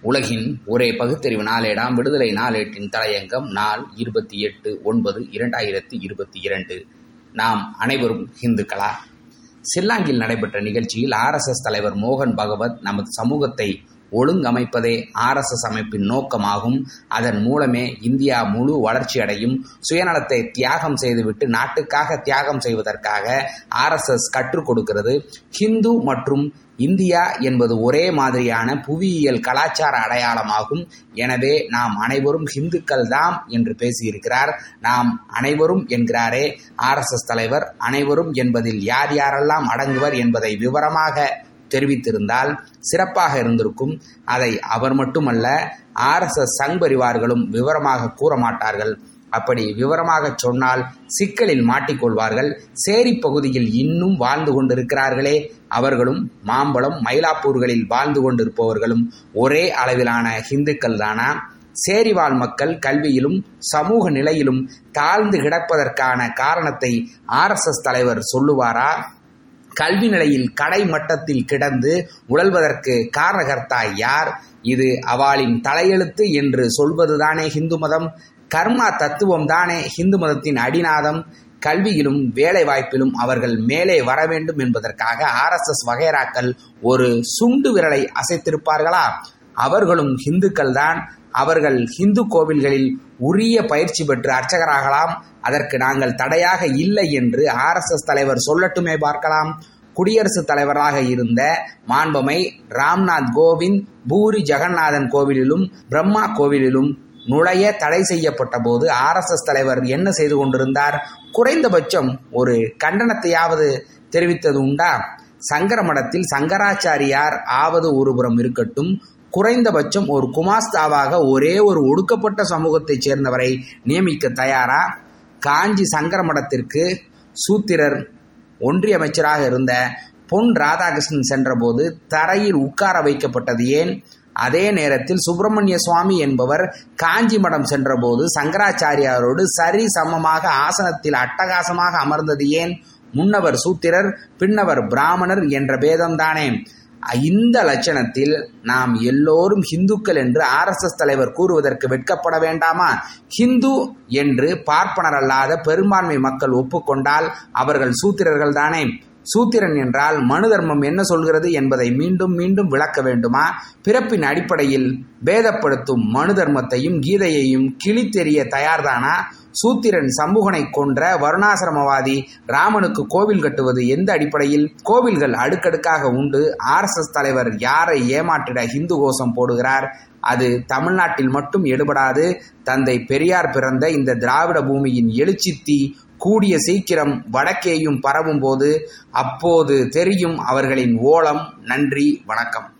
உலகின் 0.00 0.60
ஒரே 0.66 0.92
பகுத்தறிவு 0.92 1.42
நாளேடாம். 1.42 1.94
விடுதலை 1.94 2.30
நாளேட்டின் 2.30 2.90
தலையங்கம் 2.96 3.50
நாள் 3.50 3.86
இருபத்தி 3.96 4.40
எட்டு 4.40 4.80
ஒன்பது 4.82 5.20
இரண்டாயிரத்தி 5.20 5.94
இருபத்தி 6.00 6.40
இரண்டு. 6.42 6.86
நாம் 7.32 7.74
அனைவரும் 7.78 8.30
இந்துக்களா 8.42 8.90
சில்லாங்கில் 9.62 10.16
நடைபெற்ற 10.16 10.60
நிகழ்ச்சியில் 10.60 11.10
ஆர்எஸ்எஸ் 11.10 11.62
தலைவர் 11.62 11.94
மோகன் 11.94 12.34
பகவத் 12.34 12.78
நமது 12.80 13.12
சமூகத்தை 13.12 13.82
ஒழுங்கமைப்பதே 14.12 15.04
ஆர்எஸ்எஸ் 15.18 15.66
அமைப்பின் 15.68 16.06
நோக்கமாகும். 16.10 16.84
அதன் 17.08 17.42
மூலமே 17.42 17.96
இந்தியா 18.00 18.42
முழு 18.42 18.90
வளர்ச்சியடையும். 18.90 19.64
சுயநலத்தை 19.90 20.50
தியாகம் 20.50 20.96
செய்துவிட்டு 20.96 21.48
நாட்டுக்காக 21.48 22.16
தியாகம் 22.16 22.60
செய்வதற்காக 22.60 23.50
ஆர்எஸ்எஸ் 23.74 24.30
கற்றுக் 24.30 24.66
கொடுக்கிறது. 24.66 25.30
ஹிந்து 25.50 25.92
மற்றும் 25.92 26.54
இந்தியா 26.76 27.32
என்பது 27.32 27.80
ஒரே 27.80 28.10
மாதிரியான 28.10 28.80
புவியியல் 28.80 29.40
கலாச்சார 29.40 29.98
அடையாளமாகும். 29.98 30.88
எனவே 31.12 31.66
நாம் 31.68 31.96
அனைவரும் 31.96 32.44
ஹிந்துக்கள் 32.46 33.06
தாம் 33.08 33.44
என்று 33.46 33.74
பேசியிருக்கிறார். 33.78 34.52
நாம் 34.80 35.26
அனைவரும் 35.28 35.86
என்கிறாரே 35.88 36.58
ஆர்எஸ்எஸ் 36.82 37.26
தலைவர் 37.26 37.74
அனைவரும் 37.78 38.32
என்பதில் 38.32 38.80
யார் 38.82 39.12
யாரெல்லாம் 39.12 39.66
அடங்குவர் 39.76 40.16
என்பதை 40.18 40.56
விவரமாக 40.56 41.46
தெரிவித்திருந்தால் 41.74 42.56
சிறப்பாக 42.80 43.38
இருந்திருக்கும். 43.38 44.00
அதை 44.24 44.50
அவர் 44.60 44.94
மட்டுமல்ல 44.94 45.46
ஆர்எஸ்எஸ் 45.94 46.56
சங் 46.58 46.80
பரிவார்களும் 46.80 47.44
விவரமாக 47.48 48.10
கூற 48.10 48.36
மாட்டார்கள். 48.36 48.98
அப்படி 49.30 49.72
விவரமாக 49.72 50.32
சொன்னால் 50.36 50.82
சிக்கலில் 51.06 51.68
மாட்டிக்கொள்வார்கள். 51.68 52.48
சேரி 52.72 53.12
பகுதியில் 53.14 53.68
இன்னும் 53.72 54.16
வாழ்ந்து 54.16 54.52
கொண்டிருக்கிறார்களே. 54.52 55.36
அவர்களும் 55.68 56.32
மாம்பழம் 56.42 56.96
மயிலாப்பூர்களில் 57.04 57.84
வாழ்ந்து 57.86 58.20
கொண்டிருப்பவர்களும் 58.22 59.04
ஒரே 59.34 59.72
அளவிலான 59.72 60.40
ஹிந்துக்கள் 60.48 60.96
தானா? 60.96 61.56
சேரிவாழ் 61.88 62.36
மக்கள் 62.36 62.78
கல்வியிலும் 62.86 63.36
சமூக 63.58 64.10
நிலையிலும் 64.10 64.70
தாழ்ந்து 64.92 65.38
கிடப்பதற்கான 65.38 66.32
காரணத்தை 66.32 67.10
ஆர்எஸ்எஸ் 67.28 67.82
தலைவர் 67.82 68.20
சொல்லுவாரா? 68.32 68.90
கல்வி 69.74 70.08
நிலையில் 70.08 70.52
கடை 70.52 70.86
மட்டத்தில் 70.86 71.44
கிடந்து 71.44 72.10
உழல்வதற்கு 72.28 73.10
காரணகர்த்தா 73.16 73.92
யார்? 73.94 74.40
இது 74.62 75.00
அவளின் 75.02 75.60
தலையெழுத்து 75.60 76.32
என்று 76.32 76.66
சொல்வதுதானே 76.78 77.48
ஹிந்து 77.48 77.78
மதம்? 77.78 78.14
கர்மா 78.54 78.96
தத்துவம் 78.96 79.46
தானே 79.46 79.88
ஹிந்து 79.96 80.18
மதத்தின் 80.18 80.56
அடிநாதம்? 80.56 81.24
கல்வியிலும் 81.66 82.32
வேலை 82.32 82.64
வாய்ப்பிலும் 82.64 83.10
அவர்கள் 83.10 83.56
மேலே 83.56 84.02
வர 84.02 84.26
வேண்டும் 84.26 84.58
என்பதற்காக 84.58 85.26
ஆர்எஸ்எஸ் 85.26 85.88
வகைராக்கள் 85.88 86.56
ஒரு 86.80 87.18
சுண்டு 87.22 87.76
விரலை 87.76 88.08
அசைத்திருப்பார்களா? 88.20 89.10
அவர்களும் 89.52 90.16
ஹிந்துக்கள் 90.16 90.72
தான் 90.72 91.17
அவர்கள் 91.42 91.78
ஹிந்து 91.96 92.22
கோவில்களில் 92.34 92.88
உரிய 93.28 93.56
பயிற்சி 93.64 94.02
பெற்று 94.04 94.30
அர்ச்சகராகலாம். 94.32 95.12
அதற்கு 95.40 95.76
நாங்கள் 95.78 96.18
தடையாக 96.20 96.62
இல்லை 96.82 97.06
என்று 97.12 97.42
ஆர்எஸ்எஸ் 97.66 98.08
தலைவர் 98.10 98.46
சொல்லட்டுமே 98.48 98.94
பார்க்கலாம். 98.98 99.50
குடியரசுத் 99.96 100.46
தலைவராக 100.46 100.96
இருந்த 101.12 101.42
மாண்பமை 101.88 102.38
ராம்நாத் 102.78 103.30
கோவிந்த் 103.38 103.80
பூரி 104.06 104.40
ஜெகநாதன் 104.42 105.08
கோவிலிலும் 105.14 105.64
பிரம்மா 105.88 106.24
கோவிலிலும் 106.38 106.90
நுழைய 107.26 107.64
தடை 107.76 108.02
செய்யப்பட்ட 108.02 108.56
போது 108.64 108.84
ஆர்எஸ்எஸ் 109.06 109.48
தலைவர் 109.48 109.80
என்ன 109.96 110.08
செய்து 110.10 110.36
கொண்டிருந்தார்? 110.36 110.96
குறைந்தபட்சம் 111.32 112.10
ஒரு 112.32 112.54
கண்டனத்தையாவது 112.84 113.66
தெரிவித்தது 114.14 114.58
உண்டா? 114.66 114.92
சங்கர 115.50 115.80
மடத்தில் 115.82 116.30
சங்கராச்சாரியார் 116.34 117.36
ஆவது 117.62 117.88
ஒருபுறம் 117.98 118.38
இருக்கட்டும் 118.38 118.92
குறைந்தபட்சம் 119.38 120.06
ஒரு 120.08 120.26
குமாஸ்தாவாக 120.26 121.30
ஒரே 121.30 121.58
ஒரு 121.58 121.80
ஒடுக்கப்பட்ட 121.88 122.42
சமூகத்தைச் 122.42 123.08
சேர்ந்தவரை 123.08 123.50
நியமிக்க 123.84 124.28
தயாரா? 124.28 124.98
காஞ்சி 125.40 125.84
சங்கர 125.84 126.20
மடத்திற்கு 126.22 126.84
சூத்திரர் 127.32 127.98
ஒன்றிய 128.60 128.96
அமைச்சராக 128.96 129.46
இருந்த 129.46 129.72
பொன் 130.26 130.48
ராதாகிருஷ்ணன் 130.52 131.28
சென்றபோது 131.30 131.98
தரையில் 132.08 132.54
உட்கார 132.54 133.02
வைக்கப்பட்டது 133.02 133.64
ஏன்? 133.80 133.92
அதே 134.32 134.70
நேரத்தில் 134.70 135.16
சுப்பிரமணிய 135.16 135.78
சுவாமி 135.78 136.18
என்பவர் 136.18 136.64
காஞ்சி 136.96 137.38
மடம் 137.38 137.64
சென்றபோது 137.64 138.24
சங்கராச்சாரியாரோடு 138.40 139.42
சரி 139.42 139.88
சமமாக 139.88 140.48
ஆசனத்தில் 140.48 141.16
அட்டகாசமாக 141.24 141.94
அமர்ந்தது 142.04 142.48
ஏன்? 142.48 142.74
முன்னவர் 143.12 143.56
சூத்திரர் 143.56 144.10
பின்னவர் 144.38 144.86
பிராமணர் 144.86 145.44
என்ற 145.48 145.74
பேதம்தானே. 145.76 146.48
இந்த 147.14 147.64
லட்சணத்தில் 147.64 148.50
நாம் 148.62 148.94
எல்லோரும் 148.94 149.60
ஹிந்துக்கள் 149.60 150.16
என்று 150.16 150.44
ஆர்எஸ்எஸ் 150.44 150.98
தலைவர் 150.98 151.32
கூறுவதற்கு 151.32 151.88
வெட்கப்பட 151.88 152.40
வேண்டாமா? 152.40 153.02
ஹிந்து 153.28 153.94
என்று 154.06 154.62
பார்ப்பனர் 154.64 155.14
அல்லாத 155.14 155.56
பெரும்பான்மை 155.56 156.18
மக்கள் 156.18 156.50
ஒப்புக்கொண்டால் 156.50 157.32
அவர்கள் 157.52 157.90
சூத்திரர்கள் 157.90 158.52
தானே 158.52 159.00
சூத்திரன் 159.32 159.76
என்றால் 159.84 160.20
மனு 160.22 160.48
தர்மம் 160.48 160.80
என்ன 160.80 161.02
சொல்கிறது 161.02 161.50
என்பதை 161.50 161.90
மீண்டும் 161.90 162.32
மீண்டும் 162.32 162.66
விளக்க 162.66 163.02
வேண்டுமா? 163.02 163.44
பிறப்பின் 163.82 164.22
அடிப்படையில் 164.22 165.04
பேதப்படுத்தும் 165.24 166.04
மனு 166.08 166.32
தர்மத்தையும் 166.32 167.00
கீதையையும் 167.00 167.76
கிழித்தெறிய 167.86 168.44
தயார்தானா? 168.56 169.14
சூத்திரன் 169.50 170.08
சமூகனை 170.22 170.64
கொன்ற 170.70 171.16
வருணாசிரமவாதி 171.16 172.22
ராமனுக்கு 172.46 173.04
கோவில் 173.08 173.40
கட்டுவது 173.40 173.86
எந்த 173.86 174.12
அடிப்படையில்? 174.12 174.74
கோவில்கள் 174.82 175.32
அடுக்கடுக்காக 175.32 176.08
உண்டு. 176.08 176.56
ஆர்எஸ்எஸ் 176.76 177.12
தலைவர் 177.12 177.56
யாரை 177.56 178.20
ஏமாற்றிட 178.20 178.66
ஹிந்து 178.66 178.96
கோஷம் 178.96 179.34
போடுகிறார்? 179.36 179.86
அது 180.20 180.64
தமிழ்நாட்டில் 180.66 181.28
மட்டும் 181.28 181.64
எடுபடாது. 181.64 182.40
தந்தை 182.64 182.98
பெரியார் 183.00 183.50
பிறந்த 183.50 183.90
இந்த 183.90 184.14
திராவிட 184.14 184.62
பூமியின் 184.62 185.08
எழுச்சி 185.08 185.60
தீ 185.64 185.92
கூடிய 186.16 186.58
சீக்கிரம் 186.58 187.24
வடக்கேயும் 187.32 188.00
பரவும் 188.00 188.40
போது 188.40 188.90
அப்போது 189.10 189.88
தெரியும் 189.88 190.38
அவர்களின் 190.38 190.98
ஓலம். 190.98 191.54
நன்றி 191.62 192.22
வணக்கம். 192.26 192.76